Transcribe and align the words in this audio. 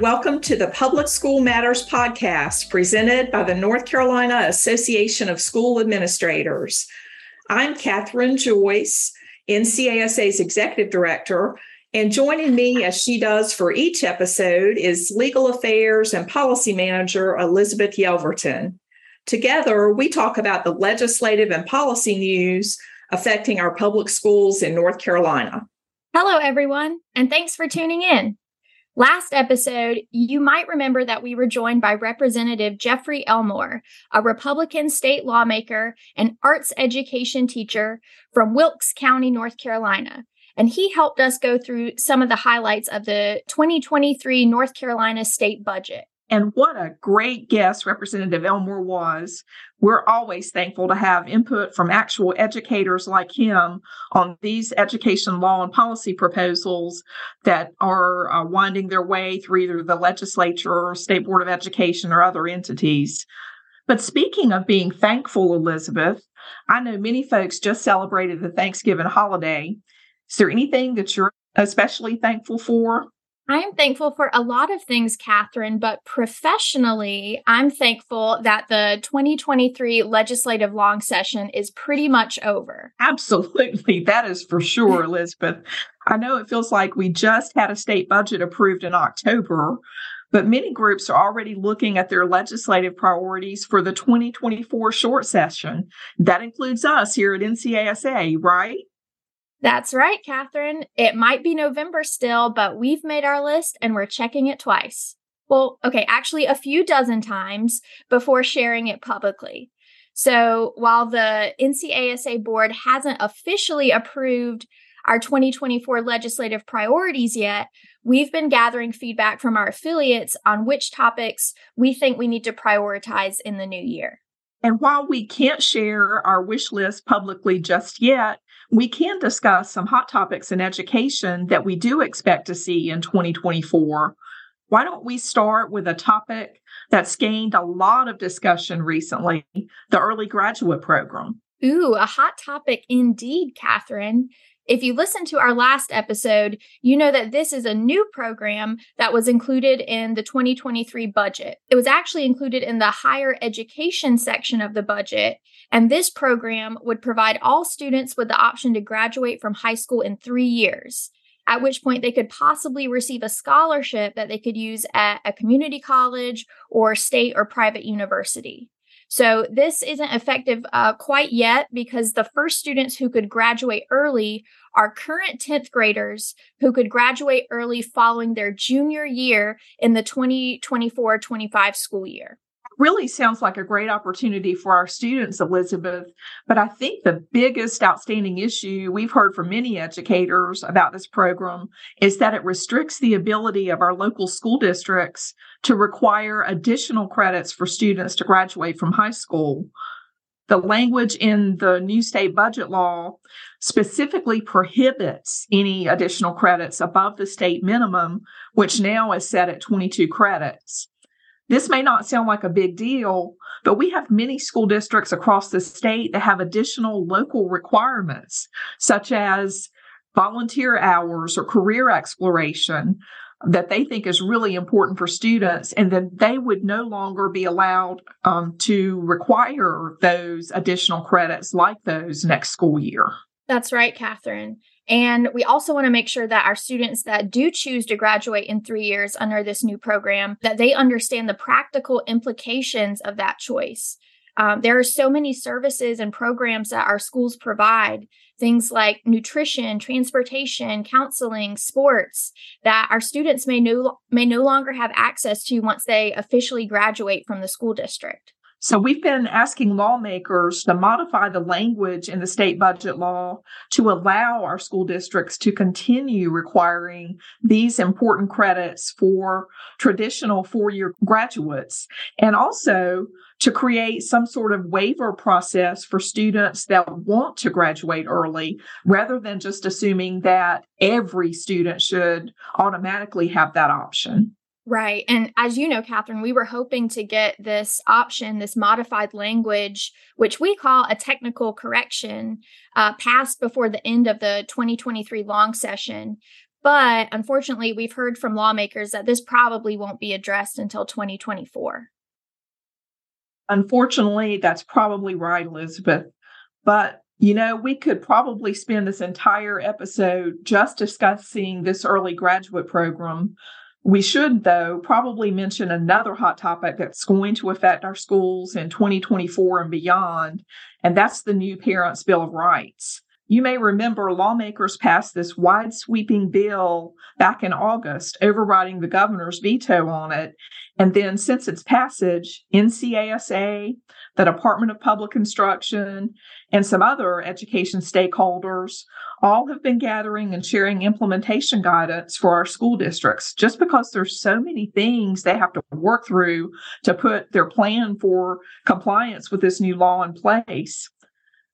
Welcome 0.00 0.40
to 0.40 0.56
the 0.56 0.68
Public 0.68 1.08
School 1.08 1.42
Matters 1.42 1.86
podcast 1.86 2.70
presented 2.70 3.30
by 3.30 3.42
the 3.42 3.54
North 3.54 3.84
Carolina 3.84 4.46
Association 4.48 5.28
of 5.28 5.42
School 5.42 5.78
Administrators. 5.78 6.88
I'm 7.50 7.76
Catherine 7.76 8.38
Joyce, 8.38 9.12
NCASA's 9.46 10.40
Executive 10.40 10.90
Director, 10.90 11.58
and 11.92 12.10
joining 12.10 12.54
me 12.54 12.82
as 12.82 12.98
she 12.98 13.20
does 13.20 13.52
for 13.52 13.72
each 13.72 14.02
episode 14.02 14.78
is 14.78 15.12
Legal 15.14 15.48
Affairs 15.48 16.14
and 16.14 16.26
Policy 16.26 16.72
Manager 16.72 17.36
Elizabeth 17.36 17.98
Yelverton. 17.98 18.78
Together, 19.26 19.92
we 19.92 20.08
talk 20.08 20.38
about 20.38 20.64
the 20.64 20.72
legislative 20.72 21.50
and 21.50 21.66
policy 21.66 22.18
news 22.18 22.78
affecting 23.10 23.60
our 23.60 23.74
public 23.74 24.08
schools 24.08 24.62
in 24.62 24.74
North 24.74 24.96
Carolina. 24.96 25.68
Hello, 26.14 26.38
everyone, 26.38 27.00
and 27.14 27.28
thanks 27.28 27.54
for 27.54 27.68
tuning 27.68 28.00
in. 28.00 28.38
Last 28.96 29.32
episode, 29.32 30.00
you 30.10 30.40
might 30.40 30.66
remember 30.66 31.04
that 31.04 31.22
we 31.22 31.36
were 31.36 31.46
joined 31.46 31.80
by 31.80 31.94
Representative 31.94 32.76
Jeffrey 32.76 33.24
Elmore, 33.26 33.82
a 34.12 34.20
Republican 34.20 34.90
state 34.90 35.24
lawmaker 35.24 35.94
and 36.16 36.36
arts 36.42 36.72
education 36.76 37.46
teacher 37.46 38.00
from 38.34 38.52
Wilkes 38.52 38.92
County, 38.92 39.30
North 39.30 39.56
Carolina. 39.58 40.24
And 40.56 40.68
he 40.68 40.92
helped 40.92 41.20
us 41.20 41.38
go 41.38 41.56
through 41.56 41.92
some 41.98 42.20
of 42.20 42.28
the 42.28 42.36
highlights 42.36 42.88
of 42.88 43.04
the 43.04 43.42
2023 43.46 44.44
North 44.44 44.74
Carolina 44.74 45.24
state 45.24 45.64
budget. 45.64 46.06
And 46.30 46.52
what 46.54 46.76
a 46.76 46.94
great 47.00 47.48
guest 47.50 47.84
Representative 47.84 48.44
Elmore 48.44 48.82
was. 48.82 49.42
We're 49.80 50.04
always 50.04 50.52
thankful 50.52 50.86
to 50.86 50.94
have 50.94 51.28
input 51.28 51.74
from 51.74 51.90
actual 51.90 52.34
educators 52.36 53.08
like 53.08 53.36
him 53.36 53.80
on 54.12 54.36
these 54.40 54.72
education 54.76 55.40
law 55.40 55.64
and 55.64 55.72
policy 55.72 56.14
proposals 56.14 57.02
that 57.44 57.72
are 57.80 58.30
uh, 58.32 58.44
winding 58.44 58.88
their 58.88 59.02
way 59.02 59.40
through 59.40 59.62
either 59.62 59.82
the 59.82 59.96
legislature 59.96 60.72
or 60.72 60.94
State 60.94 61.24
Board 61.24 61.42
of 61.42 61.48
Education 61.48 62.12
or 62.12 62.22
other 62.22 62.46
entities. 62.46 63.26
But 63.88 64.00
speaking 64.00 64.52
of 64.52 64.68
being 64.68 64.92
thankful, 64.92 65.54
Elizabeth, 65.54 66.22
I 66.68 66.78
know 66.78 66.96
many 66.96 67.24
folks 67.24 67.58
just 67.58 67.82
celebrated 67.82 68.40
the 68.40 68.50
Thanksgiving 68.50 69.06
holiday. 69.06 69.76
Is 70.30 70.36
there 70.36 70.50
anything 70.50 70.94
that 70.94 71.16
you're 71.16 71.32
especially 71.56 72.16
thankful 72.16 72.58
for? 72.58 73.06
I 73.50 73.58
am 73.58 73.72
thankful 73.72 74.12
for 74.12 74.30
a 74.32 74.42
lot 74.42 74.72
of 74.72 74.84
things, 74.84 75.16
Catherine, 75.16 75.80
but 75.80 76.04
professionally, 76.04 77.42
I'm 77.48 77.68
thankful 77.68 78.38
that 78.44 78.66
the 78.68 79.00
2023 79.02 80.04
legislative 80.04 80.72
long 80.72 81.00
session 81.00 81.50
is 81.50 81.72
pretty 81.72 82.06
much 82.06 82.38
over. 82.44 82.94
Absolutely. 83.00 84.04
That 84.04 84.30
is 84.30 84.44
for 84.44 84.60
sure, 84.60 85.02
Elizabeth. 85.04 85.56
I 86.06 86.16
know 86.16 86.36
it 86.36 86.48
feels 86.48 86.70
like 86.70 86.94
we 86.94 87.08
just 87.08 87.52
had 87.56 87.72
a 87.72 87.76
state 87.76 88.08
budget 88.08 88.40
approved 88.40 88.84
in 88.84 88.94
October, 88.94 89.78
but 90.30 90.46
many 90.46 90.72
groups 90.72 91.10
are 91.10 91.20
already 91.20 91.56
looking 91.56 91.98
at 91.98 92.08
their 92.08 92.26
legislative 92.26 92.96
priorities 92.96 93.64
for 93.64 93.82
the 93.82 93.92
2024 93.92 94.92
short 94.92 95.26
session. 95.26 95.88
That 96.20 96.40
includes 96.40 96.84
us 96.84 97.16
here 97.16 97.34
at 97.34 97.40
NCASA, 97.40 98.36
right? 98.40 98.78
That's 99.62 99.92
right, 99.92 100.18
Catherine. 100.24 100.84
It 100.96 101.14
might 101.14 101.44
be 101.44 101.54
November 101.54 102.02
still, 102.02 102.50
but 102.50 102.78
we've 102.78 103.04
made 103.04 103.24
our 103.24 103.44
list 103.44 103.76
and 103.82 103.94
we're 103.94 104.06
checking 104.06 104.46
it 104.46 104.58
twice. 104.58 105.16
Well, 105.48 105.78
okay, 105.84 106.06
actually, 106.08 106.46
a 106.46 106.54
few 106.54 106.84
dozen 106.84 107.20
times 107.20 107.80
before 108.08 108.42
sharing 108.42 108.86
it 108.86 109.02
publicly. 109.02 109.70
So 110.12 110.72
while 110.76 111.06
the 111.06 111.54
NCASA 111.60 112.42
board 112.42 112.72
hasn't 112.84 113.18
officially 113.20 113.90
approved 113.90 114.66
our 115.06 115.18
2024 115.18 116.02
legislative 116.02 116.66
priorities 116.66 117.36
yet, 117.36 117.68
we've 118.04 118.30
been 118.30 118.48
gathering 118.48 118.92
feedback 118.92 119.40
from 119.40 119.56
our 119.56 119.66
affiliates 119.66 120.36
on 120.46 120.66
which 120.66 120.90
topics 120.90 121.52
we 121.76 121.94
think 121.94 122.16
we 122.16 122.28
need 122.28 122.44
to 122.44 122.52
prioritize 122.52 123.36
in 123.44 123.56
the 123.56 123.66
new 123.66 123.82
year. 123.82 124.20
And 124.62 124.80
while 124.80 125.06
we 125.06 125.26
can't 125.26 125.62
share 125.62 126.24
our 126.26 126.42
wish 126.42 126.70
list 126.70 127.06
publicly 127.06 127.58
just 127.58 128.00
yet, 128.00 128.40
we 128.70 128.88
can 128.88 129.18
discuss 129.18 129.70
some 129.70 129.86
hot 129.86 130.08
topics 130.08 130.52
in 130.52 130.60
education 130.60 131.46
that 131.46 131.64
we 131.64 131.76
do 131.76 132.00
expect 132.00 132.46
to 132.46 132.54
see 132.54 132.90
in 132.90 133.00
2024. 133.00 134.14
Why 134.68 134.84
don't 134.84 135.04
we 135.04 135.18
start 135.18 135.72
with 135.72 135.88
a 135.88 135.94
topic 135.94 136.60
that's 136.90 137.16
gained 137.16 137.54
a 137.54 137.62
lot 137.62 138.08
of 138.08 138.18
discussion 138.18 138.82
recently 138.82 139.44
the 139.90 139.98
early 139.98 140.26
graduate 140.26 140.82
program? 140.82 141.40
Ooh, 141.64 141.94
a 141.94 142.06
hot 142.06 142.38
topic 142.38 142.84
indeed, 142.88 143.54
Catherine. 143.54 144.28
If 144.66 144.84
you 144.84 144.94
listen 144.94 145.24
to 145.26 145.38
our 145.40 145.52
last 145.52 145.90
episode, 145.92 146.58
you 146.80 146.96
know 146.96 147.10
that 147.10 147.32
this 147.32 147.52
is 147.52 147.64
a 147.64 147.74
new 147.74 148.06
program 148.12 148.76
that 148.98 149.12
was 149.12 149.26
included 149.26 149.80
in 149.80 150.14
the 150.14 150.22
2023 150.22 151.08
budget. 151.08 151.58
It 151.70 151.74
was 151.74 151.88
actually 151.88 152.24
included 152.24 152.62
in 152.62 152.78
the 152.78 152.92
higher 152.92 153.36
education 153.42 154.16
section 154.16 154.60
of 154.60 154.74
the 154.74 154.82
budget. 154.82 155.38
And 155.72 155.90
this 155.90 156.10
program 156.10 156.78
would 156.82 157.02
provide 157.02 157.38
all 157.42 157.64
students 157.64 158.16
with 158.16 158.28
the 158.28 158.36
option 158.36 158.74
to 158.74 158.80
graduate 158.80 159.40
from 159.40 159.54
high 159.54 159.74
school 159.74 160.00
in 160.00 160.16
three 160.16 160.46
years 160.46 161.10
at 161.46 161.62
which 161.62 161.82
point 161.82 162.02
they 162.02 162.12
could 162.12 162.28
possibly 162.28 162.86
receive 162.86 163.22
a 163.22 163.28
scholarship 163.28 164.14
that 164.14 164.28
they 164.28 164.38
could 164.38 164.56
use 164.56 164.86
at 164.94 165.20
a 165.24 165.32
community 165.32 165.80
college 165.80 166.46
or 166.70 166.94
state 166.94 167.32
or 167.36 167.44
private 167.44 167.84
university. 167.84 168.68
So 169.08 169.44
this 169.50 169.82
isn't 169.82 170.12
effective 170.12 170.64
uh, 170.72 170.92
quite 170.92 171.32
yet 171.32 171.66
because 171.72 172.12
the 172.12 172.30
first 172.32 172.58
students 172.60 172.96
who 172.96 173.10
could 173.10 173.28
graduate 173.28 173.82
early 173.90 174.44
are 174.76 174.94
current 174.94 175.40
10th 175.40 175.72
graders 175.72 176.36
who 176.60 176.72
could 176.72 176.88
graduate 176.88 177.46
early 177.50 177.82
following 177.82 178.34
their 178.34 178.52
junior 178.52 179.04
year 179.04 179.58
in 179.80 179.94
the 179.94 180.04
2024 180.04 181.18
25 181.18 181.76
school 181.76 182.06
year 182.06 182.38
really 182.80 183.06
sounds 183.06 183.42
like 183.42 183.58
a 183.58 183.62
great 183.62 183.90
opportunity 183.90 184.54
for 184.54 184.72
our 184.74 184.86
students, 184.86 185.38
Elizabeth. 185.38 186.06
But 186.48 186.56
I 186.56 186.66
think 186.66 187.04
the 187.04 187.22
biggest 187.30 187.82
outstanding 187.82 188.38
issue 188.38 188.90
we've 188.90 189.12
heard 189.12 189.34
from 189.34 189.50
many 189.50 189.78
educators 189.78 190.64
about 190.64 190.92
this 190.92 191.06
program 191.06 191.68
is 192.00 192.16
that 192.18 192.32
it 192.32 192.42
restricts 192.42 192.98
the 192.98 193.14
ability 193.14 193.68
of 193.68 193.82
our 193.82 193.94
local 193.94 194.26
school 194.26 194.58
districts 194.58 195.34
to 195.62 195.76
require 195.76 196.42
additional 196.42 197.06
credits 197.06 197.52
for 197.52 197.66
students 197.66 198.14
to 198.16 198.24
graduate 198.24 198.78
from 198.78 198.92
high 198.92 199.10
school. 199.10 199.66
The 200.48 200.56
language 200.56 201.14
in 201.14 201.58
the 201.58 201.78
new 201.78 202.02
state 202.02 202.34
budget 202.34 202.70
law 202.70 203.18
specifically 203.60 204.40
prohibits 204.40 205.46
any 205.52 205.86
additional 205.86 206.32
credits 206.32 206.80
above 206.80 207.18
the 207.18 207.26
state 207.26 207.62
minimum, 207.62 208.22
which 208.54 208.80
now 208.80 209.12
is 209.12 209.28
set 209.28 209.48
at 209.48 209.60
22 209.60 210.08
credits. 210.08 210.89
This 211.50 211.68
may 211.68 211.82
not 211.82 212.06
sound 212.06 212.28
like 212.28 212.44
a 212.44 212.48
big 212.48 212.76
deal, 212.76 213.34
but 213.64 213.74
we 213.74 213.90
have 213.90 214.08
many 214.08 214.38
school 214.38 214.66
districts 214.66 215.10
across 215.10 215.50
the 215.50 215.60
state 215.60 216.12
that 216.12 216.22
have 216.22 216.38
additional 216.38 217.04
local 217.04 217.48
requirements, 217.48 218.46
such 218.78 219.10
as 219.10 219.68
volunteer 220.14 220.78
hours 220.78 221.36
or 221.36 221.44
career 221.44 221.90
exploration 221.90 223.00
that 223.48 223.68
they 223.68 223.84
think 223.84 224.06
is 224.06 224.22
really 224.22 224.54
important 224.54 224.96
for 224.96 225.08
students, 225.08 225.72
and 225.72 225.90
then 225.90 226.10
they 226.14 226.38
would 226.38 226.62
no 226.62 226.82
longer 226.82 227.28
be 227.28 227.44
allowed 227.44 228.00
um, 228.22 228.54
to 228.58 229.00
require 229.00 229.96
those 230.00 230.52
additional 230.54 231.00
credits 231.00 231.52
like 231.52 231.78
those 231.84 232.24
next 232.24 232.50
school 232.50 232.78
year. 232.78 233.10
That's 233.50 233.72
right, 233.72 233.92
Catherine. 233.92 234.58
And 234.88 235.28
we 235.34 235.42
also 235.42 235.74
want 235.74 235.84
to 235.84 235.90
make 235.90 236.06
sure 236.06 236.28
that 236.28 236.46
our 236.46 236.54
students 236.54 237.02
that 237.02 237.32
do 237.32 237.50
choose 237.50 237.84
to 237.86 237.96
graduate 237.96 238.46
in 238.46 238.62
three 238.62 238.84
years 238.84 239.16
under 239.18 239.42
this 239.42 239.64
new 239.64 239.76
program, 239.76 240.38
that 240.42 240.56
they 240.56 240.72
understand 240.72 241.28
the 241.28 241.34
practical 241.34 242.00
implications 242.06 243.00
of 243.00 243.16
that 243.16 243.38
choice. 243.38 243.96
Um, 244.36 244.60
there 244.60 244.78
are 244.78 244.84
so 244.84 245.10
many 245.10 245.32
services 245.32 245.98
and 245.98 246.12
programs 246.12 246.68
that 246.68 246.86
our 246.86 247.00
schools 247.00 247.34
provide, 247.36 248.06
things 248.38 248.70
like 248.70 249.00
nutrition, 249.04 249.80
transportation, 249.80 250.84
counseling, 250.84 251.56
sports, 251.56 252.30
that 252.62 252.86
our 252.88 253.00
students 253.00 253.48
may 253.48 253.58
no, 253.58 253.98
may 254.12 254.26
no 254.26 254.44
longer 254.44 254.74
have 254.74 254.92
access 254.94 255.42
to 255.46 255.58
once 255.58 255.82
they 255.84 256.12
officially 256.12 256.66
graduate 256.66 257.24
from 257.26 257.40
the 257.40 257.48
school 257.48 257.74
district. 257.74 258.32
So 258.62 258.78
we've 258.78 259.02
been 259.02 259.26
asking 259.26 259.74
lawmakers 259.74 260.64
to 260.64 260.74
modify 260.74 261.30
the 261.30 261.40
language 261.40 262.10
in 262.10 262.20
the 262.20 262.26
state 262.26 262.58
budget 262.58 262.98
law 262.98 263.40
to 263.70 263.90
allow 263.90 264.44
our 264.44 264.58
school 264.58 264.84
districts 264.84 265.38
to 265.38 265.50
continue 265.50 266.28
requiring 266.28 267.18
these 267.42 267.78
important 267.78 268.28
credits 268.28 268.90
for 268.98 269.46
traditional 269.78 270.44
four 270.44 270.68
year 270.68 270.94
graduates 271.06 271.88
and 272.18 272.36
also 272.36 273.06
to 273.38 273.50
create 273.50 274.02
some 274.02 274.26
sort 274.26 274.52
of 274.52 274.66
waiver 274.66 275.14
process 275.14 275.82
for 275.82 275.98
students 275.98 276.66
that 276.66 276.98
want 276.98 277.38
to 277.38 277.48
graduate 277.48 278.04
early 278.06 278.60
rather 278.84 279.18
than 279.18 279.40
just 279.40 279.64
assuming 279.64 280.20
that 280.20 280.66
every 280.82 281.32
student 281.32 281.80
should 281.80 282.30
automatically 282.58 283.28
have 283.28 283.54
that 283.54 283.70
option. 283.70 284.36
Right. 284.66 285.04
And 285.08 285.32
as 285.36 285.56
you 285.56 285.68
know, 285.68 285.82
Catherine, 285.82 286.20
we 286.20 286.32
were 286.32 286.44
hoping 286.44 286.88
to 286.90 287.02
get 287.02 287.34
this 287.38 287.80
option, 287.86 288.38
this 288.38 288.56
modified 288.56 289.14
language, 289.14 289.92
which 290.16 290.38
we 290.38 290.54
call 290.54 290.86
a 290.88 290.94
technical 290.94 291.54
correction, 291.54 292.40
uh, 292.76 292.94
passed 292.94 293.40
before 293.40 293.68
the 293.68 293.84
end 293.86 294.06
of 294.06 294.20
the 294.20 294.44
2023 294.48 295.24
long 295.24 295.54
session. 295.54 296.18
But 296.62 297.08
unfortunately, 297.10 297.72
we've 297.72 297.94
heard 297.94 298.18
from 298.18 298.34
lawmakers 298.34 298.90
that 298.90 299.06
this 299.06 299.22
probably 299.22 299.78
won't 299.78 299.98
be 299.98 300.12
addressed 300.12 300.58
until 300.58 300.84
2024. 300.84 301.88
Unfortunately, 303.48 304.36
that's 304.36 304.62
probably 304.62 305.14
right, 305.14 305.46
Elizabeth. 305.46 306.06
But, 306.64 307.00
you 307.18 307.32
know, 307.32 307.56
we 307.56 307.76
could 307.76 308.02
probably 308.02 308.52
spend 308.52 308.86
this 308.86 309.00
entire 309.00 309.58
episode 309.58 310.34
just 310.42 310.76
discussing 310.76 311.62
this 311.62 311.86
early 311.86 312.14
graduate 312.14 312.66
program. 312.66 313.36
We 313.82 314.02
should, 314.02 314.44
though, 314.44 314.78
probably 314.82 315.30
mention 315.30 315.70
another 315.70 316.14
hot 316.14 316.36
topic 316.36 316.76
that's 316.76 317.04
going 317.04 317.34
to 317.36 317.50
affect 317.50 317.84
our 317.84 317.94
schools 317.94 318.54
in 318.54 318.68
2024 318.68 319.62
and 319.62 319.70
beyond, 319.70 320.44
and 320.82 320.96
that's 320.96 321.22
the 321.22 321.32
new 321.32 321.56
Parents' 321.56 322.02
Bill 322.02 322.22
of 322.22 322.32
Rights. 322.32 323.00
You 323.30 323.42
may 323.42 323.58
remember 323.58 324.12
lawmakers 324.12 324.76
passed 324.76 325.14
this 325.14 325.36
wide 325.36 325.72
sweeping 325.72 326.30
bill 326.30 326.94
back 327.16 327.44
in 327.44 327.52
August, 327.52 328.18
overriding 328.20 328.80
the 328.80 328.88
governor's 328.88 329.38
veto 329.38 329.86
on 329.88 330.10
it. 330.10 330.34
And 330.80 330.94
then, 330.94 331.16
since 331.16 331.46
its 331.46 331.62
passage, 331.62 332.44
NCASA, 332.52 333.76
the 334.16 334.24
Department 334.24 334.72
of 334.72 334.80
Public 334.80 335.14
Instruction, 335.14 336.10
and 336.50 336.66
some 336.66 336.82
other 336.82 337.22
education 337.22 337.78
stakeholders 337.78 338.82
all 339.22 339.46
have 339.46 339.62
been 339.62 339.78
gathering 339.78 340.34
and 340.34 340.44
sharing 340.44 340.82
implementation 340.82 341.62
guidance 341.62 342.16
for 342.16 342.34
our 342.34 342.44
school 342.44 342.76
districts 342.76 343.32
just 343.32 343.60
because 343.60 343.92
there's 343.92 344.20
so 344.20 344.40
many 344.40 344.72
things 344.74 345.22
they 345.22 345.38
have 345.38 345.52
to 345.52 345.62
work 345.70 346.04
through 346.04 346.50
to 346.82 346.94
put 346.94 347.30
their 347.30 347.46
plan 347.46 347.96
for 347.96 348.40
compliance 348.66 349.30
with 349.30 349.40
this 349.40 349.60
new 349.60 349.76
law 349.76 350.02
in 350.02 350.14
place. 350.14 350.90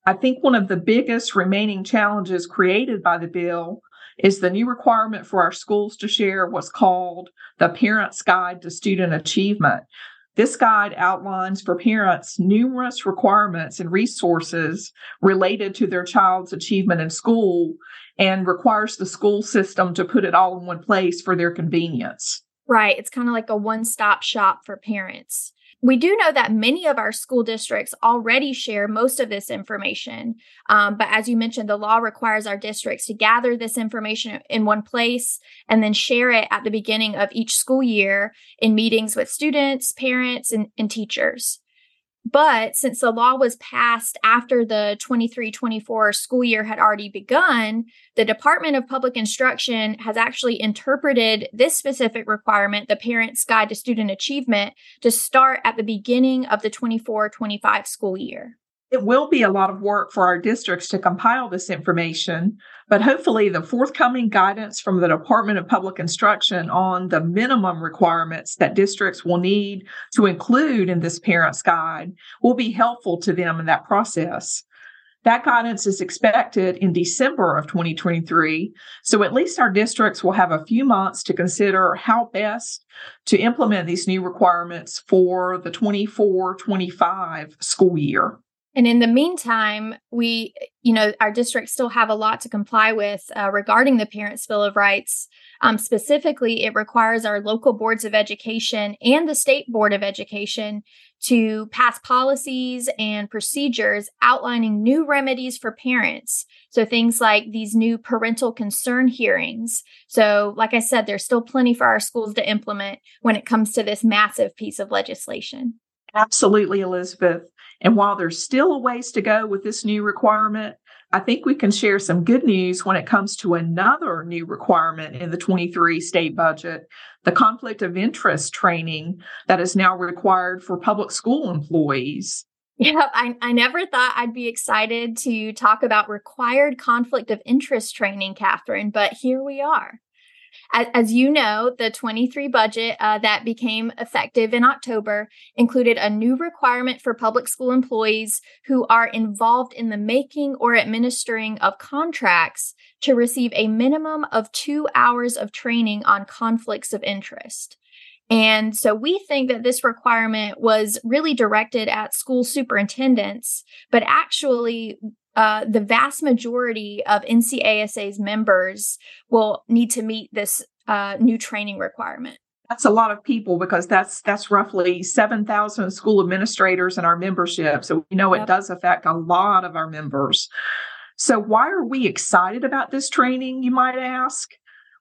I 0.07 0.13
think 0.13 0.43
one 0.43 0.55
of 0.55 0.69
the 0.69 0.77
biggest 0.77 1.35
remaining 1.35 1.83
challenges 1.83 2.47
created 2.47 3.03
by 3.03 3.19
the 3.19 3.27
bill 3.27 3.83
is 4.19 4.39
the 4.39 4.51
new 4.51 4.69
requirement 4.69 5.27
for 5.27 5.43
our 5.43 5.51
schools 5.51 5.97
to 5.97 6.07
share 6.07 6.47
what's 6.47 6.71
called 6.71 7.29
the 7.59 7.69
Parent's 7.69 8.23
Guide 8.23 8.63
to 8.63 8.71
Student 8.71 9.13
Achievement. 9.13 9.83
This 10.37 10.55
guide 10.55 10.95
outlines 10.97 11.61
for 11.61 11.77
parents 11.77 12.39
numerous 12.39 13.05
requirements 13.05 13.81
and 13.81 13.91
resources 13.91 14.93
related 15.23 15.75
to 15.77 15.87
their 15.89 16.05
child's 16.05 16.53
achievement 16.53 17.01
in 17.01 17.11
school 17.11 17.75
and 18.17 18.47
requires 18.47 18.97
the 18.97 19.07
school 19.07 19.43
system 19.43 19.93
to 19.95 20.05
put 20.05 20.25
it 20.25 20.35
all 20.35 20.59
in 20.61 20.67
one 20.67 20.83
place 20.83 21.21
for 21.21 21.35
their 21.35 21.51
convenience. 21.51 22.43
Right. 22.69 22.99
It's 22.99 23.11
kind 23.11 23.29
of 23.29 23.35
like 23.35 23.51
a 23.51 23.57
one 23.57 23.85
stop 23.85 24.23
shop 24.23 24.61
for 24.65 24.77
parents. 24.77 25.53
We 25.83 25.97
do 25.97 26.17
know 26.17 26.33
that 26.33 26.53
many 26.53 26.87
of 26.87 26.99
our 26.99 27.13
school 27.13 27.43
districts 27.43 27.95
already 28.03 28.53
share 28.53 28.89
most 28.89 29.21
of 29.21 29.29
this 29.29 29.51
information. 29.51 30.37
Um, 30.69 30.97
but 30.97 31.09
as 31.11 31.29
you 31.29 31.37
mentioned, 31.37 31.69
the 31.69 31.77
law 31.77 31.99
requires 31.99 32.47
our 32.47 32.57
districts 32.57 33.07
to 33.07 33.15
gather 33.15 33.57
this 33.57 33.77
information 33.77 34.41
in 34.49 34.65
one 34.65 34.83
place 34.83 35.39
and 35.69 35.83
then 35.83 35.93
share 35.93 36.31
it 36.31 36.49
at 36.51 36.65
the 36.65 36.71
beginning 36.71 37.15
of 37.15 37.29
each 37.33 37.55
school 37.55 37.83
year 37.83 38.33
in 38.59 38.75
meetings 38.75 39.17
with 39.17 39.29
students, 39.29 39.93
parents, 39.93 40.51
and, 40.51 40.69
and 40.79 40.91
teachers. 40.91 41.61
But 42.29 42.75
since 42.75 43.01
the 43.01 43.13
law 43.13 43.37
was 43.37 43.55
passed 43.57 44.19
after 44.25 44.65
the 44.65 44.97
23 44.99 45.53
24 45.53 46.13
school 46.13 46.43
year 46.43 46.65
had 46.65 46.81
already 46.81 47.09
begun, 47.09 47.85
the 48.17 48.25
Department 48.25 48.75
of 48.75 48.89
Public 48.89 49.17
Instruction 49.17 49.95
has 50.01 50.17
actually 50.17 50.61
interpreted 50.61 51.49
this 51.53 51.77
specific 51.77 52.29
requirement, 52.29 52.89
the 52.89 52.97
Parent's 52.97 53.45
Guide 53.45 53.69
to 53.69 53.77
Student 53.77 54.11
Achievement, 54.11 54.75
to 55.03 55.11
start 55.13 55.61
at 55.63 55.77
the 55.77 55.85
beginning 55.85 56.47
of 56.47 56.63
the 56.63 56.71
24 56.71 57.29
25 57.29 57.87
school 57.87 58.17
year. 58.17 58.59
It 58.93 59.03
will 59.03 59.29
be 59.29 59.43
a 59.43 59.51
lot 59.51 59.71
of 59.71 59.81
work 59.81 60.13
for 60.13 60.27
our 60.27 60.39
districts 60.39 60.87
to 60.89 60.99
compile 61.01 61.49
this 61.49 61.71
information, 61.71 62.57
but 62.89 63.03
hopefully, 63.03 63.49
the 63.49 63.61
forthcoming 63.61 64.29
guidance 64.29 64.81
from 64.81 65.01
the 65.01 65.09
Department 65.09 65.59
of 65.59 65.67
Public 65.67 65.99
Instruction 65.99 66.71
on 66.71 67.09
the 67.09 67.21
minimum 67.21 67.83
requirements 67.83 68.55
that 68.57 68.77
districts 68.77 69.25
will 69.25 69.39
need 69.39 69.87
to 70.15 70.27
include 70.27 70.89
in 70.89 71.01
this 71.01 71.19
parent's 71.19 71.63
guide 71.63 72.13
will 72.43 72.55
be 72.55 72.71
helpful 72.71 73.19
to 73.23 73.33
them 73.33 73.59
in 73.59 73.67
that 73.67 73.87
process. 73.87 74.63
That 75.25 75.45
guidance 75.45 75.89
is 75.89 76.01
expected 76.01 76.77
in 76.77 76.93
December 76.93 77.57
of 77.57 77.67
2023. 77.67 78.73
So 79.03 79.25
at 79.25 79.33
least 79.35 79.59
our 79.59 79.71
districts 79.71 80.23
will 80.23 80.31
have 80.31 80.53
a 80.53 80.65
few 80.65 80.85
months 80.85 81.25
to 81.25 81.35
consider 81.35 81.97
how 81.97 82.31
best 82.33 82.85
to 83.25 83.37
implement 83.37 83.89
these 83.89 84.07
new 84.07 84.23
requirements 84.23 85.03
for 85.09 85.59
the 85.59 85.73
24 85.73 86.55
25 86.55 87.57
school 87.59 87.99
year. 87.99 88.39
And 88.77 88.87
in 88.87 88.99
the 88.99 89.07
meantime, 89.07 89.95
we, 90.11 90.53
you 90.83 90.93
know, 90.93 91.15
our 91.19 91.33
districts 91.33 91.73
still 91.73 91.89
have 91.89 92.11
a 92.11 92.15
lot 92.15 92.43
to 92.43 92.51
comply 92.51 92.93
with 92.93 93.25
uh, 93.35 93.51
regarding 93.51 93.97
the 93.97 94.05
Parents' 94.05 94.47
Bill 94.47 94.63
of 94.63 94.77
Rights. 94.77 95.29
Um, 95.63 95.79
specifically, 95.79 96.63
it 96.63 96.75
requires 96.75 97.25
our 97.25 97.41
local 97.41 97.73
boards 97.73 98.05
of 98.05 98.15
education 98.15 98.95
and 99.01 99.27
the 99.27 99.35
state 99.35 99.65
board 99.73 99.95
of 99.95 100.03
education 100.03 100.83
to 101.23 101.69
pass 101.69 101.99
policies 102.01 102.91
and 102.99 103.31
procedures 103.31 104.11
outlining 104.21 104.83
new 104.83 105.07
remedies 105.07 105.57
for 105.57 105.73
parents. 105.73 106.45
So 106.69 106.85
things 106.85 107.19
like 107.19 107.51
these 107.51 107.75
new 107.75 107.97
parental 107.97 108.53
concern 108.53 109.09
hearings. 109.09 109.83
So, 110.07 110.53
like 110.55 110.75
I 110.75 110.81
said, 110.81 111.07
there's 111.07 111.25
still 111.25 111.41
plenty 111.41 111.73
for 111.73 111.87
our 111.87 111.99
schools 111.99 112.35
to 112.35 112.47
implement 112.47 112.99
when 113.23 113.37
it 113.37 113.47
comes 113.47 113.73
to 113.73 113.83
this 113.83 114.05
massive 114.05 114.55
piece 114.55 114.79
of 114.79 114.91
legislation. 114.91 115.81
Absolutely, 116.15 116.81
Elizabeth. 116.81 117.43
And 117.81 117.97
while 117.97 118.17
there's 118.17 118.43
still 118.43 118.73
a 118.73 118.79
ways 118.79 119.13
to 119.13 119.23
go 119.23 119.47
with 119.47 119.63
this 119.63 119.85
new 119.85 120.03
requirement, 120.03 120.77
I 121.13 121.21
think 121.21 121.47
we 121.47 121.55
can 121.55 121.71
share 121.71 121.99
some 121.99 122.25
good 122.25 122.45
news 122.45 122.85
when 122.85 122.97
it 122.97 123.07
comes 123.07 123.37
to 123.37 123.55
another 123.55 124.25
new 124.25 124.45
requirement 124.45 125.17
in 125.17 125.31
the 125.31 125.37
23 125.37 126.01
state 126.01 126.35
budget 126.35 126.89
the 127.25 127.33
conflict 127.33 127.83
of 127.83 127.97
interest 127.97 128.55
training 128.55 129.21
that 129.49 129.61
is 129.61 129.75
now 129.75 129.97
required 129.97 130.63
for 130.63 130.79
public 130.79 131.11
school 131.11 131.51
employees. 131.51 132.45
Yeah, 132.79 133.09
I, 133.13 133.37
I 133.43 133.53
never 133.53 133.85
thought 133.85 134.15
I'd 134.17 134.33
be 134.33 134.47
excited 134.47 135.17
to 135.19 135.53
talk 135.53 135.83
about 135.83 136.09
required 136.09 136.79
conflict 136.79 137.31
of 137.31 137.43
interest 137.45 137.97
training, 137.97 138.35
Catherine, 138.35 138.91
but 138.91 139.15
here 139.15 139.43
we 139.43 139.61
are. 139.61 140.01
As, 140.73 140.87
as 140.95 141.13
you 141.13 141.31
know, 141.31 141.75
the 141.79 141.91
23 141.91 142.49
budget 142.49 142.97
uh, 143.01 143.19
that 143.19 143.45
became 143.45 143.93
effective 143.99 144.53
in 144.53 144.65
October 144.65 145.29
included 145.57 145.97
a 145.97 146.11
new 146.11 146.37
requirement 146.37 147.01
for 147.01 147.15
public 147.15 147.49
school 147.49 147.71
employees 147.71 148.41
who 148.67 148.87
are 148.89 149.07
involved 149.07 149.73
in 149.73 149.89
the 149.89 149.97
making 149.97 150.55
or 150.57 150.77
administering 150.77 151.59
of 151.59 151.79
contracts 151.79 152.75
to 153.03 153.15
receive 153.15 153.53
a 153.55 153.69
minimum 153.69 154.27
of 154.33 154.51
two 154.53 154.89
hours 154.95 155.37
of 155.37 155.53
training 155.53 156.05
on 156.05 156.25
conflicts 156.25 156.93
of 156.93 157.03
interest. 157.03 157.77
And 158.29 158.77
so 158.77 158.95
we 158.95 159.25
think 159.29 159.49
that 159.51 159.63
this 159.63 159.85
requirement 159.85 160.61
was 160.61 160.99
really 161.05 161.35
directed 161.35 161.89
at 161.89 162.15
school 162.15 162.43
superintendents, 162.43 163.63
but 163.91 164.03
actually 164.05 164.99
uh, 165.37 165.65
the 165.69 165.81
vast 165.81 166.23
majority 166.23 167.05
of 167.07 167.23
NCASA's 167.23 168.19
members 168.19 168.99
will 169.31 169.63
need 169.69 169.91
to 169.93 170.03
meet 170.03 170.31
this 170.33 170.65
uh, 170.89 171.17
new 171.21 171.39
training 171.39 171.79
requirement. 171.79 172.39
That's 172.69 172.85
a 172.85 172.91
lot 172.91 173.13
of 173.13 173.23
people 173.23 173.59
because 173.59 173.87
that's 173.87 174.23
that's 174.23 174.51
roughly 174.51 175.03
seven 175.03 175.45
thousand 175.45 175.91
school 175.93 176.21
administrators 176.21 176.99
in 176.99 177.05
our 177.05 177.17
membership. 177.17 177.85
So 177.85 178.05
we 178.11 178.17
know 178.17 178.35
yep. 178.35 178.43
it 178.43 178.47
does 178.47 178.71
affect 178.71 179.07
a 179.07 179.13
lot 179.13 179.65
of 179.65 179.77
our 179.77 179.89
members. 179.89 180.49
So 181.17 181.39
why 181.39 181.71
are 181.71 181.85
we 181.85 182.07
excited 182.07 182.65
about 182.65 182.91
this 182.91 183.09
training? 183.09 183.63
You 183.63 183.71
might 183.71 183.99
ask. 183.99 184.51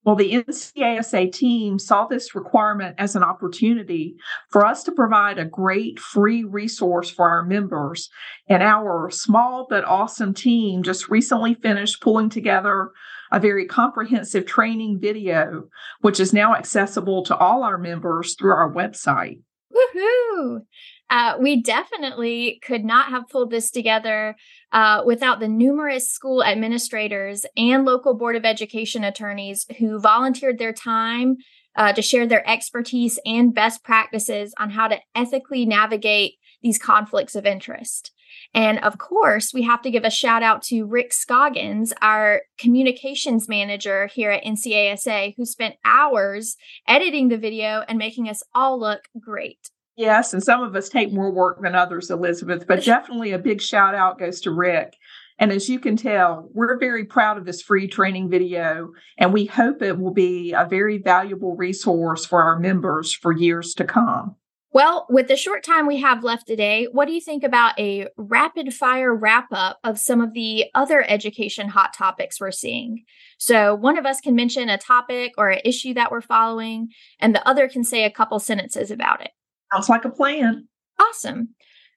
Well, 0.05 0.15
the 0.15 0.33
NCASA 0.33 1.31
team 1.33 1.79
saw 1.79 2.05
this 2.05 2.35
requirement 2.35 2.95
as 2.99 3.15
an 3.15 3.23
opportunity 3.23 4.15
for 4.49 4.63
us 4.63 4.83
to 4.83 4.91
provide 4.91 5.39
a 5.39 5.45
great 5.45 5.99
free 5.99 6.43
resource 6.43 7.09
for 7.09 7.27
our 7.27 7.43
members. 7.43 8.09
And 8.47 8.61
our 8.61 9.09
small 9.09 9.65
but 9.67 9.83
awesome 9.83 10.35
team 10.35 10.83
just 10.83 11.09
recently 11.09 11.55
finished 11.55 12.01
pulling 12.01 12.29
together 12.29 12.91
a 13.31 13.39
very 13.39 13.65
comprehensive 13.65 14.45
training 14.45 14.99
video, 14.99 15.63
which 16.01 16.19
is 16.19 16.33
now 16.33 16.53
accessible 16.53 17.23
to 17.23 17.35
all 17.35 17.63
our 17.63 17.79
members 17.79 18.35
through 18.35 18.53
our 18.53 18.71
website. 18.71 19.39
Woohoo! 19.73 20.61
Uh, 21.09 21.35
we 21.39 21.61
definitely 21.61 22.59
could 22.63 22.83
not 22.83 23.09
have 23.09 23.29
pulled 23.29 23.51
this 23.51 23.69
together 23.69 24.35
uh, 24.71 25.03
without 25.05 25.39
the 25.39 25.47
numerous 25.47 26.09
school 26.09 26.43
administrators 26.43 27.45
and 27.55 27.85
local 27.85 28.15
board 28.15 28.35
of 28.35 28.45
education 28.45 29.03
attorneys 29.03 29.65
who 29.77 29.99
volunteered 29.99 30.57
their 30.57 30.73
time 30.73 31.37
uh, 31.75 31.93
to 31.93 32.01
share 32.01 32.25
their 32.25 32.47
expertise 32.49 33.19
and 33.25 33.53
best 33.53 33.83
practices 33.83 34.53
on 34.57 34.71
how 34.71 34.87
to 34.87 34.97
ethically 35.13 35.65
navigate 35.65 36.35
these 36.63 36.79
conflicts 36.79 37.35
of 37.35 37.45
interest. 37.45 38.11
And 38.53 38.79
of 38.79 38.97
course, 38.97 39.53
we 39.53 39.63
have 39.63 39.81
to 39.83 39.91
give 39.91 40.03
a 40.03 40.09
shout 40.09 40.41
out 40.41 40.63
to 40.63 40.85
Rick 40.85 41.13
Scoggins, 41.13 41.93
our 42.01 42.41
communications 42.57 43.47
manager 43.47 44.07
here 44.07 44.31
at 44.31 44.43
NCASA, 44.43 45.35
who 45.37 45.45
spent 45.45 45.75
hours 45.85 46.55
editing 46.87 47.29
the 47.29 47.37
video 47.37 47.83
and 47.87 47.97
making 47.97 48.27
us 48.29 48.43
all 48.53 48.79
look 48.79 49.07
great. 49.19 49.69
Yes, 49.97 50.33
and 50.33 50.43
some 50.43 50.61
of 50.61 50.75
us 50.75 50.89
take 50.89 51.13
more 51.13 51.31
work 51.31 51.61
than 51.61 51.73
others, 51.73 52.11
Elizabeth, 52.11 52.67
but 52.67 52.83
definitely 52.83 53.31
a 53.31 53.39
big 53.39 53.61
shout 53.61 53.95
out 53.95 54.19
goes 54.19 54.41
to 54.41 54.51
Rick. 54.51 54.97
And 55.37 55.51
as 55.51 55.69
you 55.69 55.79
can 55.79 55.95
tell, 55.95 56.49
we're 56.53 56.77
very 56.77 57.05
proud 57.05 57.37
of 57.37 57.45
this 57.45 57.61
free 57.61 57.87
training 57.87 58.29
video, 58.29 58.91
and 59.17 59.33
we 59.33 59.45
hope 59.45 59.81
it 59.81 59.99
will 59.99 60.13
be 60.13 60.53
a 60.53 60.65
very 60.65 60.97
valuable 60.97 61.55
resource 61.55 62.25
for 62.25 62.41
our 62.41 62.59
members 62.59 63.13
for 63.13 63.31
years 63.33 63.73
to 63.75 63.85
come. 63.85 64.35
Well, 64.71 65.05
with 65.09 65.29
the 65.29 65.37
short 65.37 65.63
time 65.63 65.87
we 65.87 66.01
have 66.01 66.25
left 66.25 66.47
today, 66.47 66.89
what 66.91 67.07
do 67.07 67.13
you 67.13 67.21
think 67.21 67.45
about 67.45 67.79
a 67.79 68.09
rapid 68.17 68.73
fire 68.73 69.15
wrap 69.15 69.47
up 69.53 69.79
of 69.85 69.97
some 69.97 70.19
of 70.19 70.33
the 70.33 70.65
other 70.75 71.05
education 71.09 71.69
hot 71.69 71.93
topics 71.93 72.41
we're 72.41 72.51
seeing? 72.51 73.05
So, 73.37 73.73
one 73.73 73.97
of 73.97 74.05
us 74.05 74.19
can 74.19 74.35
mention 74.35 74.67
a 74.67 74.77
topic 74.77 75.33
or 75.37 75.47
an 75.47 75.61
issue 75.63 75.93
that 75.93 76.11
we're 76.11 76.19
following, 76.19 76.89
and 77.19 77.33
the 77.33 77.47
other 77.47 77.69
can 77.69 77.85
say 77.85 78.03
a 78.03 78.11
couple 78.11 78.37
sentences 78.39 78.91
about 78.91 79.21
it. 79.21 79.31
Sounds 79.75 79.89
like 79.89 80.05
a 80.05 80.09
plan. 80.09 80.69
Awesome. 81.01 81.49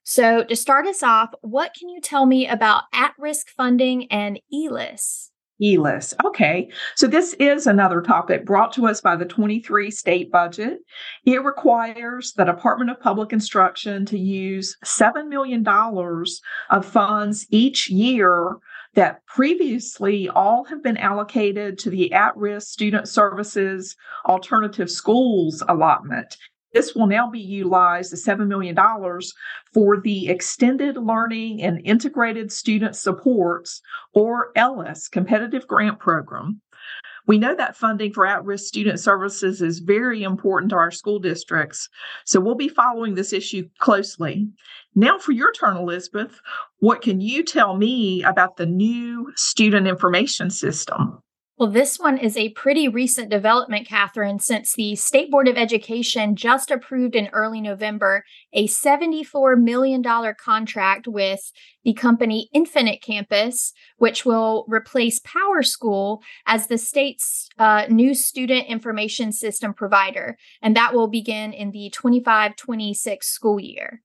So, 0.03 0.43
to 0.43 0.57
start 0.57 0.87
us 0.89 1.05
off, 1.05 1.31
what 1.43 1.75
can 1.79 1.89
you 1.89 2.01
tell 2.01 2.27
me 2.27 2.49
about 2.49 2.85
at 2.93 3.13
risk 3.19 3.51
funding 3.51 4.11
and 4.11 4.41
ELIS? 4.53 5.31
ELIS. 5.63 6.13
Okay. 6.25 6.69
So 6.97 7.07
this 7.07 7.35
is 7.35 7.69
another 7.69 8.01
topic 8.01 8.45
brought 8.45 8.73
to 8.73 8.87
us 8.87 9.01
by 9.01 9.15
the 9.15 9.25
23 9.25 9.91
state 9.93 10.33
budget. 10.33 10.79
It 11.25 11.45
requires 11.45 12.33
the 12.33 12.45
Department 12.45 12.91
of 12.91 13.01
Public 13.01 13.33
Instruction 13.33 14.07
to 14.07 14.19
use 14.19 14.77
$7 14.85 15.29
million 15.29 15.67
of 15.67 16.85
funds 16.85 17.47
each 17.51 17.89
year 17.89 18.57
that 18.95 19.25
previously 19.27 20.29
all 20.29 20.65
have 20.65 20.83
been 20.83 20.97
allocated 20.97 21.79
to 21.79 21.91
the 21.91 22.13
at 22.13 22.37
risk 22.37 22.69
student 22.69 23.09
services 23.09 23.95
alternative 24.27 24.91
schools 24.91 25.63
allotment. 25.69 26.37
This 26.73 26.95
will 26.95 27.07
now 27.07 27.31
be 27.31 27.41
utilized, 27.41 28.13
the 28.13 28.17
$7 28.17 28.47
million, 28.47 28.77
for 29.73 30.01
the 30.01 30.29
Extended 30.29 30.97
Learning 30.97 31.63
and 31.63 31.81
Integrated 31.85 32.53
Student 32.53 32.95
Supports, 32.95 33.81
or 34.13 34.53
ELIS, 34.55 35.09
competitive 35.09 35.67
grant 35.67 35.99
program. 35.99 36.61
We 37.27 37.39
know 37.39 37.55
that 37.55 37.77
funding 37.77 38.15
for 38.15 38.27
at 38.27 38.45
risk 38.45 38.67
student 38.67 39.01
services 39.01 39.61
is 39.61 39.81
very 39.81 40.23
important 40.23 40.71
to 40.71 40.77
our 40.77 40.91
school 40.91 41.19
districts, 41.19 41.89
so 42.25 42.41
we'll 42.41 42.55
be 42.55 42.69
following 42.69 43.15
this 43.15 43.35
issue 43.35 43.69
closely. 43.79 44.49
Now, 44.95 45.19
for 45.19 45.33
your 45.33 45.53
turn, 45.53 45.77
Elizabeth, 45.77 46.41
what 46.79 47.03
can 47.03 47.21
you 47.21 47.45
tell 47.45 47.77
me 47.77 48.23
about 48.23 48.57
the 48.57 48.65
new 48.65 49.31
student 49.37 49.87
information 49.87 50.49
system? 50.49 51.23
Well, 51.59 51.71
this 51.73 51.99
one 51.99 52.19
is 52.19 52.37
a 52.37 52.51
pretty 52.51 52.87
recent 52.87 53.31
development, 53.31 53.89
Catherine, 53.89 54.39
since 54.39 54.75
the 54.75 54.95
State 54.95 55.29
Board 55.29 55.49
of 55.49 55.57
Education 55.57 56.37
just 56.37 56.71
approved 56.71 57.17
in 57.17 57.27
early 57.33 57.61
November 57.61 58.25
a 58.53 58.69
$74 58.69 59.61
million 59.61 60.01
contract 60.39 61.09
with 61.09 61.51
the 61.83 61.95
company 61.95 62.49
Infinite 62.53 63.03
Campus, 63.03 63.73
which 63.97 64.25
will 64.25 64.67
replace 64.69 65.19
PowerSchool 65.19 66.23
as 66.47 66.69
the 66.69 66.79
state's 66.79 67.49
uh, 67.59 67.87
new 67.89 68.15
student 68.15 68.69
information 68.69 69.33
system 69.33 69.75
provider. 69.75 70.39
And 70.63 70.77
that 70.77 70.95
will 70.95 71.09
begin 71.09 71.53
in 71.53 71.73
the 71.73 71.91
25 71.91 72.55
26 72.55 73.27
school 73.27 73.59
year. 73.59 74.01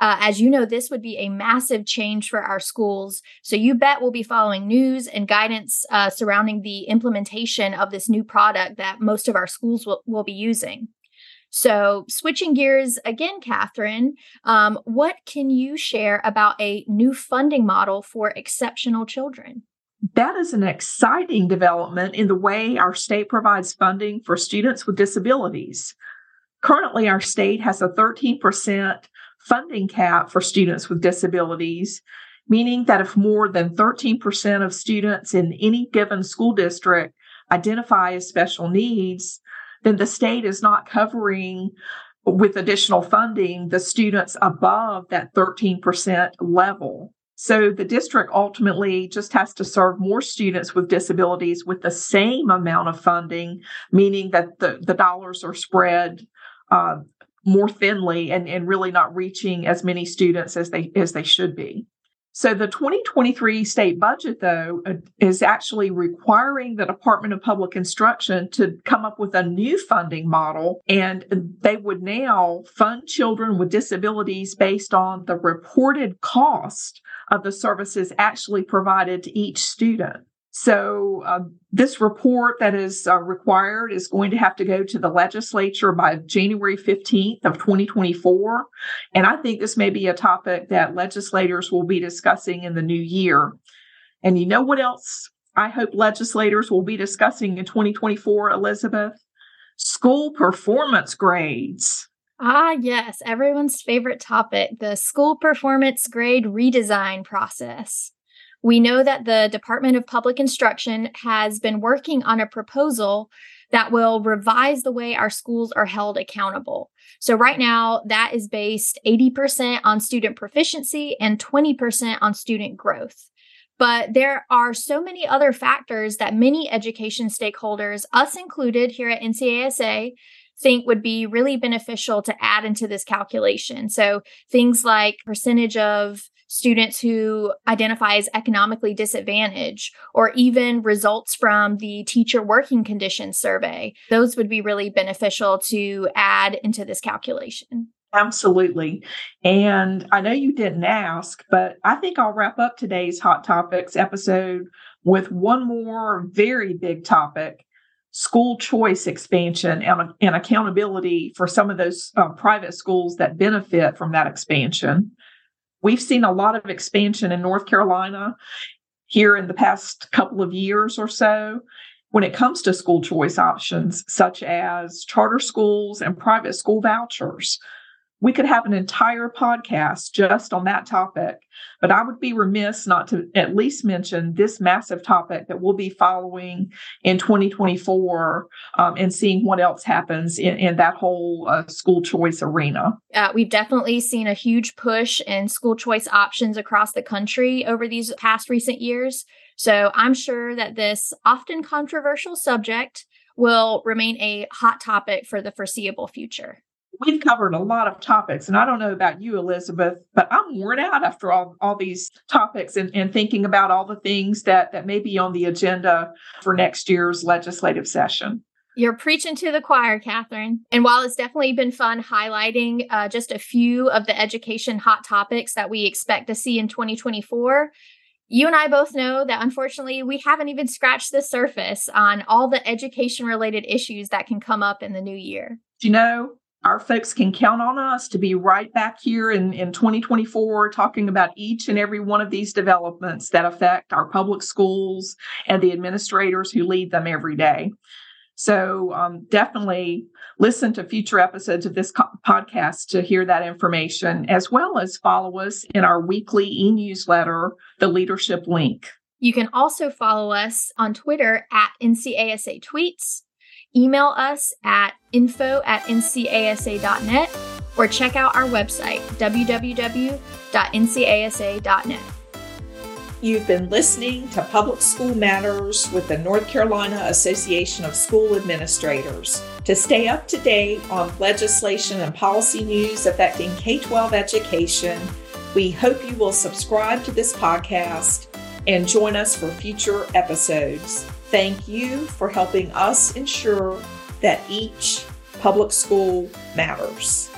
Uh, 0.00 0.16
as 0.20 0.40
you 0.40 0.48
know, 0.48 0.64
this 0.64 0.90
would 0.90 1.02
be 1.02 1.16
a 1.16 1.28
massive 1.28 1.84
change 1.84 2.28
for 2.28 2.40
our 2.40 2.60
schools. 2.60 3.20
So 3.42 3.56
you 3.56 3.74
bet 3.74 4.00
we'll 4.00 4.10
be 4.10 4.22
following 4.22 4.66
news 4.66 5.06
and 5.06 5.26
guidance 5.26 5.84
uh, 5.90 6.10
surrounding 6.10 6.62
the 6.62 6.82
implementation 6.82 7.74
of 7.74 7.90
this 7.90 8.08
new 8.08 8.22
product 8.22 8.76
that 8.76 9.00
most 9.00 9.28
of 9.28 9.34
our 9.34 9.46
schools 9.46 9.86
will, 9.86 10.02
will 10.06 10.24
be 10.24 10.32
using. 10.32 10.88
So, 11.50 12.04
switching 12.10 12.52
gears 12.52 12.98
again, 13.06 13.40
Catherine, 13.40 14.16
um, 14.44 14.78
what 14.84 15.16
can 15.24 15.48
you 15.48 15.78
share 15.78 16.20
about 16.22 16.60
a 16.60 16.84
new 16.86 17.14
funding 17.14 17.64
model 17.64 18.02
for 18.02 18.30
exceptional 18.36 19.06
children? 19.06 19.62
That 20.14 20.36
is 20.36 20.52
an 20.52 20.62
exciting 20.62 21.48
development 21.48 22.14
in 22.14 22.28
the 22.28 22.34
way 22.34 22.76
our 22.76 22.94
state 22.94 23.30
provides 23.30 23.72
funding 23.72 24.20
for 24.20 24.36
students 24.36 24.86
with 24.86 24.96
disabilities. 24.96 25.94
Currently, 26.60 27.08
our 27.08 27.20
state 27.20 27.62
has 27.62 27.80
a 27.80 27.88
13% 27.88 29.04
funding 29.48 29.88
cap 29.88 30.30
for 30.30 30.40
students 30.40 30.88
with 30.88 31.00
disabilities, 31.00 32.02
meaning 32.48 32.84
that 32.84 33.00
if 33.00 33.16
more 33.16 33.48
than 33.48 33.74
13% 33.74 34.64
of 34.64 34.74
students 34.74 35.34
in 35.34 35.52
any 35.60 35.88
given 35.92 36.22
school 36.22 36.52
district 36.52 37.14
identify 37.50 38.12
as 38.12 38.28
special 38.28 38.68
needs, 38.68 39.40
then 39.82 39.96
the 39.96 40.06
state 40.06 40.44
is 40.44 40.62
not 40.62 40.88
covering 40.88 41.70
with 42.24 42.56
additional 42.56 43.02
funding 43.02 43.68
the 43.68 43.80
students 43.80 44.36
above 44.42 45.08
that 45.08 45.32
13% 45.34 46.30
level. 46.40 47.12
So 47.36 47.70
the 47.70 47.84
district 47.84 48.32
ultimately 48.34 49.06
just 49.08 49.32
has 49.32 49.54
to 49.54 49.64
serve 49.64 50.00
more 50.00 50.20
students 50.20 50.74
with 50.74 50.88
disabilities 50.88 51.64
with 51.64 51.82
the 51.82 51.90
same 51.90 52.50
amount 52.50 52.88
of 52.88 53.00
funding, 53.00 53.60
meaning 53.92 54.32
that 54.32 54.58
the, 54.58 54.78
the 54.82 54.94
dollars 54.94 55.44
are 55.44 55.54
spread 55.54 56.26
uh, 56.70 56.96
more 57.48 57.68
thinly 57.68 58.30
and, 58.30 58.48
and 58.48 58.68
really 58.68 58.90
not 58.90 59.14
reaching 59.14 59.66
as 59.66 59.82
many 59.82 60.04
students 60.04 60.56
as 60.56 60.70
they 60.70 60.92
as 60.94 61.12
they 61.12 61.22
should 61.22 61.56
be. 61.56 61.86
So 62.32 62.54
the 62.54 62.68
2023 62.68 63.64
state 63.64 63.98
budget, 63.98 64.40
though, 64.40 64.80
uh, 64.86 64.92
is 65.18 65.42
actually 65.42 65.90
requiring 65.90 66.76
the 66.76 66.86
Department 66.86 67.34
of 67.34 67.42
Public 67.42 67.74
Instruction 67.74 68.48
to 68.50 68.78
come 68.84 69.04
up 69.04 69.18
with 69.18 69.34
a 69.34 69.42
new 69.42 69.76
funding 69.86 70.28
model. 70.28 70.80
And 70.86 71.24
they 71.62 71.76
would 71.76 72.00
now 72.00 72.62
fund 72.76 73.08
children 73.08 73.58
with 73.58 73.70
disabilities 73.70 74.54
based 74.54 74.94
on 74.94 75.24
the 75.24 75.34
reported 75.34 76.20
cost 76.20 77.00
of 77.28 77.42
the 77.42 77.50
services 77.50 78.12
actually 78.18 78.62
provided 78.62 79.24
to 79.24 79.36
each 79.36 79.58
student. 79.58 80.27
So, 80.50 81.22
uh, 81.26 81.40
this 81.72 82.00
report 82.00 82.56
that 82.58 82.74
is 82.74 83.06
uh, 83.06 83.18
required 83.18 83.92
is 83.92 84.08
going 84.08 84.30
to 84.30 84.38
have 84.38 84.56
to 84.56 84.64
go 84.64 84.82
to 84.82 84.98
the 84.98 85.10
legislature 85.10 85.92
by 85.92 86.16
January 86.16 86.76
15th 86.76 87.44
of 87.44 87.58
2024. 87.58 88.66
And 89.14 89.26
I 89.26 89.36
think 89.36 89.60
this 89.60 89.76
may 89.76 89.90
be 89.90 90.06
a 90.06 90.14
topic 90.14 90.70
that 90.70 90.94
legislators 90.94 91.70
will 91.70 91.84
be 91.84 92.00
discussing 92.00 92.64
in 92.64 92.74
the 92.74 92.82
new 92.82 93.00
year. 93.00 93.52
And 94.22 94.38
you 94.38 94.46
know 94.46 94.62
what 94.62 94.80
else 94.80 95.30
I 95.54 95.68
hope 95.68 95.90
legislators 95.92 96.70
will 96.70 96.82
be 96.82 96.96
discussing 96.96 97.58
in 97.58 97.64
2024, 97.64 98.50
Elizabeth? 98.50 99.12
School 99.76 100.32
performance 100.32 101.14
grades. 101.14 102.08
Ah, 102.40 102.76
yes, 102.80 103.18
everyone's 103.24 103.82
favorite 103.82 104.20
topic 104.20 104.78
the 104.78 104.94
school 104.94 105.36
performance 105.36 106.06
grade 106.06 106.44
redesign 106.44 107.24
process. 107.24 108.12
We 108.62 108.80
know 108.80 109.02
that 109.02 109.24
the 109.24 109.48
Department 109.50 109.96
of 109.96 110.06
Public 110.06 110.40
Instruction 110.40 111.10
has 111.22 111.60
been 111.60 111.80
working 111.80 112.22
on 112.24 112.40
a 112.40 112.46
proposal 112.46 113.30
that 113.70 113.92
will 113.92 114.22
revise 114.22 114.82
the 114.82 114.92
way 114.92 115.14
our 115.14 115.30
schools 115.30 115.72
are 115.72 115.86
held 115.86 116.16
accountable. 116.16 116.90
So, 117.20 117.34
right 117.34 117.58
now, 117.58 118.02
that 118.06 118.32
is 118.34 118.48
based 118.48 118.98
80% 119.06 119.80
on 119.84 120.00
student 120.00 120.36
proficiency 120.36 121.16
and 121.20 121.38
20% 121.38 122.18
on 122.20 122.34
student 122.34 122.76
growth. 122.76 123.30
But 123.78 124.14
there 124.14 124.44
are 124.50 124.74
so 124.74 125.00
many 125.00 125.26
other 125.26 125.52
factors 125.52 126.16
that 126.16 126.34
many 126.34 126.68
education 126.70 127.28
stakeholders, 127.28 128.04
us 128.12 128.36
included 128.36 128.90
here 128.90 129.08
at 129.08 129.22
NCASA, 129.22 130.12
think 130.60 130.86
would 130.86 131.02
be 131.02 131.26
really 131.26 131.56
beneficial 131.56 132.20
to 132.22 132.34
add 132.40 132.64
into 132.64 132.88
this 132.88 133.04
calculation. 133.04 133.88
So, 133.88 134.22
things 134.50 134.84
like 134.84 135.18
percentage 135.24 135.76
of 135.76 136.22
students 136.48 137.00
who 137.00 137.52
identify 137.68 138.16
as 138.16 138.28
economically 138.34 138.94
disadvantaged, 138.94 139.94
or 140.12 140.32
even 140.34 140.82
results 140.82 141.34
from 141.34 141.76
the 141.76 142.04
teacher 142.04 142.42
working 142.42 142.82
conditions 142.82 143.38
survey. 143.38 143.94
Those 144.10 144.36
would 144.36 144.48
be 144.48 144.60
really 144.60 144.90
beneficial 144.90 145.58
to 145.66 146.08
add 146.16 146.58
into 146.64 146.84
this 146.84 147.00
calculation. 147.00 147.88
Absolutely. 148.14 149.04
And 149.44 150.06
I 150.10 150.22
know 150.22 150.32
you 150.32 150.54
didn't 150.54 150.84
ask, 150.84 151.44
but 151.50 151.76
I 151.84 151.96
think 151.96 152.18
I'll 152.18 152.32
wrap 152.32 152.58
up 152.58 152.76
today's 152.76 153.20
Hot 153.20 153.44
Topics 153.44 153.96
episode 153.96 154.62
with 155.04 155.30
one 155.30 155.66
more 155.66 156.26
very 156.32 156.74
big 156.74 157.04
topic 157.04 157.64
school 158.10 158.56
choice 158.56 159.06
expansion 159.06 159.82
and, 159.82 160.12
and 160.20 160.34
accountability 160.34 161.32
for 161.36 161.46
some 161.46 161.70
of 161.70 161.76
those 161.76 162.10
uh, 162.16 162.30
private 162.30 162.72
schools 162.72 163.16
that 163.16 163.36
benefit 163.36 163.98
from 163.98 164.12
that 164.12 164.26
expansion. 164.26 165.12
We've 165.82 166.00
seen 166.00 166.24
a 166.24 166.32
lot 166.32 166.56
of 166.56 166.66
expansion 166.66 167.32
in 167.32 167.42
North 167.42 167.66
Carolina 167.66 168.36
here 169.06 169.36
in 169.36 169.48
the 169.48 169.54
past 169.54 170.10
couple 170.12 170.42
of 170.42 170.52
years 170.52 170.98
or 170.98 171.08
so 171.08 171.60
when 172.10 172.24
it 172.24 172.32
comes 172.32 172.62
to 172.62 172.74
school 172.74 173.02
choice 173.02 173.38
options, 173.38 174.04
such 174.08 174.42
as 174.42 175.04
charter 175.04 175.38
schools 175.38 176.00
and 176.00 176.18
private 176.18 176.54
school 176.54 176.80
vouchers. 176.80 177.58
We 178.20 178.32
could 178.32 178.46
have 178.46 178.66
an 178.66 178.72
entire 178.72 179.28
podcast 179.28 180.12
just 180.12 180.52
on 180.52 180.64
that 180.64 180.86
topic. 180.86 181.36
But 181.80 181.92
I 181.92 182.02
would 182.02 182.18
be 182.18 182.32
remiss 182.32 182.86
not 182.86 183.08
to 183.08 183.28
at 183.34 183.54
least 183.54 183.84
mention 183.84 184.34
this 184.34 184.60
massive 184.60 185.02
topic 185.02 185.46
that 185.48 185.60
we'll 185.60 185.74
be 185.74 185.90
following 185.90 186.72
in 187.04 187.18
2024 187.18 188.48
um, 188.76 188.94
and 188.96 189.14
seeing 189.14 189.44
what 189.44 189.60
else 189.60 189.84
happens 189.84 190.38
in, 190.38 190.56
in 190.56 190.76
that 190.76 190.94
whole 190.94 191.46
uh, 191.48 191.66
school 191.68 192.02
choice 192.02 192.42
arena. 192.42 192.98
Uh, 193.14 193.30
we've 193.34 193.50
definitely 193.50 194.00
seen 194.00 194.26
a 194.26 194.34
huge 194.34 194.74
push 194.76 195.20
in 195.20 195.48
school 195.48 195.76
choice 195.76 196.08
options 196.08 196.56
across 196.56 196.92
the 196.92 197.02
country 197.02 197.64
over 197.66 197.86
these 197.86 198.12
past 198.14 198.50
recent 198.50 198.80
years. 198.80 199.24
So 199.56 199.90
I'm 199.94 200.14
sure 200.14 200.54
that 200.56 200.74
this 200.74 201.12
often 201.24 201.62
controversial 201.62 202.36
subject 202.36 203.06
will 203.36 203.82
remain 203.84 204.16
a 204.20 204.48
hot 204.52 204.80
topic 204.80 205.26
for 205.26 205.40
the 205.40 205.52
foreseeable 205.52 206.08
future 206.08 206.62
we've 207.00 207.20
covered 207.20 207.54
a 207.54 207.58
lot 207.58 207.88
of 207.88 208.00
topics 208.00 208.48
and 208.48 208.56
i 208.56 208.64
don't 208.64 208.78
know 208.78 208.92
about 208.92 209.20
you 209.20 209.38
elizabeth 209.38 209.98
but 210.14 210.28
i'm 210.30 210.58
worn 210.58 210.78
out 210.78 211.04
after 211.04 211.32
all, 211.32 211.54
all 211.60 211.76
these 211.76 212.10
topics 212.30 212.76
and, 212.76 212.90
and 212.94 213.12
thinking 213.12 213.44
about 213.44 213.70
all 213.70 213.86
the 213.86 214.00
things 214.00 214.42
that 214.42 214.72
that 214.72 214.86
may 214.86 214.98
be 214.98 215.18
on 215.18 215.32
the 215.32 215.44
agenda 215.44 216.12
for 216.42 216.54
next 216.54 216.88
year's 216.88 217.24
legislative 217.24 217.86
session 217.86 218.42
you're 218.76 218.96
preaching 218.96 219.34
to 219.34 219.50
the 219.50 219.60
choir, 219.60 219.98
Catherine. 219.98 220.60
And 220.70 220.84
while 220.84 221.02
it's 221.02 221.16
definitely 221.16 221.52
been 221.52 221.72
fun 221.72 222.00
highlighting 222.00 222.86
uh, 222.90 223.08
just 223.08 223.32
a 223.32 223.38
few 223.40 223.90
of 223.90 224.06
the 224.06 224.16
education 224.16 224.78
hot 224.78 225.02
topics 225.02 225.54
that 225.54 225.68
we 225.68 225.84
expect 225.84 226.28
to 226.28 226.36
see 226.36 226.60
in 226.60 226.68
2024, 226.68 227.72
you 228.28 228.46
and 228.46 228.54
I 228.54 228.68
both 228.68 228.94
know 228.94 229.24
that 229.24 229.42
unfortunately 229.42 230.04
we 230.04 230.18
haven't 230.18 230.48
even 230.48 230.68
scratched 230.68 231.10
the 231.10 231.22
surface 231.22 231.88
on 231.88 232.22
all 232.28 232.46
the 232.46 232.66
education 232.68 233.26
related 233.26 233.64
issues 233.66 234.10
that 234.10 234.28
can 234.28 234.38
come 234.38 234.62
up 234.62 234.80
in 234.80 234.92
the 234.92 235.00
new 235.00 235.16
year. 235.16 235.58
You 235.80 235.90
know, 235.90 236.32
our 236.64 236.80
folks 236.80 237.14
can 237.14 237.32
count 237.32 237.62
on 237.62 237.78
us 237.78 238.08
to 238.08 238.18
be 238.18 238.34
right 238.34 238.72
back 238.72 238.98
here 239.00 239.30
in, 239.30 239.52
in 239.52 239.72
2024 239.72 240.70
talking 240.70 241.08
about 241.08 241.30
each 241.36 241.68
and 241.68 241.78
every 241.78 242.00
one 242.00 242.20
of 242.20 242.30
these 242.30 242.52
developments 242.52 243.30
that 243.30 243.44
affect 243.44 243.92
our 243.92 244.06
public 244.06 244.42
schools 244.42 245.16
and 245.46 245.62
the 245.62 245.72
administrators 245.72 246.50
who 246.50 246.64
lead 246.64 246.90
them 246.90 247.06
every 247.06 247.36
day. 247.36 247.70
So 248.34 248.92
um, 248.92 249.26
definitely 249.30 250.06
listen 250.38 250.72
to 250.74 250.84
future 250.84 251.18
episodes 251.18 251.66
of 251.66 251.74
this 251.74 251.90
co- 251.90 252.04
podcast 252.26 252.88
to 252.90 253.02
hear 253.02 253.24
that 253.24 253.44
information, 253.44 254.28
as 254.30 254.50
well 254.50 254.78
as 254.78 254.96
follow 254.96 255.38
us 255.38 255.64
in 255.74 255.84
our 255.84 256.00
weekly 256.00 256.46
e 256.46 256.70
newsletter, 256.70 257.52
The 257.80 257.88
Leadership 257.88 258.46
Link. 258.46 258.90
You 259.18 259.32
can 259.32 259.48
also 259.52 259.90
follow 259.90 260.30
us 260.30 260.70
on 260.76 260.94
Twitter 260.94 261.46
at 261.50 261.70
NCASA 261.82 262.62
Tweets 262.62 263.22
email 263.76 264.14
us 264.16 264.52
at 264.64 264.94
info 265.12 265.62
at 265.64 265.82
ncasa.net 265.82 267.36
or 267.76 267.86
check 267.86 268.16
out 268.16 268.34
our 268.34 268.44
website, 268.44 269.00
www.ncasa.net. 269.18 270.18
You've 273.20 273.48
been 273.48 273.68
listening 273.68 274.28
to 274.28 274.42
Public 274.44 274.80
School 274.80 275.12
Matters 275.12 275.90
with 275.90 276.06
the 276.06 276.18
North 276.18 276.46
Carolina 276.46 277.02
Association 277.06 277.84
of 277.84 277.96
School 277.96 278.36
Administrators. 278.36 279.42
To 279.64 279.74
stay 279.74 280.06
up 280.06 280.28
to 280.28 280.38
date 280.38 280.88
on 280.88 281.12
legislation 281.18 282.00
and 282.00 282.14
policy 282.14 282.62
news 282.62 283.06
affecting 283.06 283.54
K 283.56 283.80
12 283.80 284.14
education, 284.14 285.02
we 285.52 285.72
hope 285.72 286.08
you 286.08 286.14
will 286.14 286.32
subscribe 286.32 287.02
to 287.04 287.10
this 287.10 287.32
podcast 287.32 288.28
and 288.68 288.86
join 288.86 289.16
us 289.16 289.34
for 289.34 289.48
future 289.48 290.06
episodes. 290.14 291.10
Thank 291.30 291.68
you 291.68 292.06
for 292.06 292.30
helping 292.30 292.72
us 292.72 293.14
ensure 293.14 293.78
that 294.22 294.40
each 294.48 295.04
public 295.40 295.72
school 295.72 296.30
matters. 296.56 297.30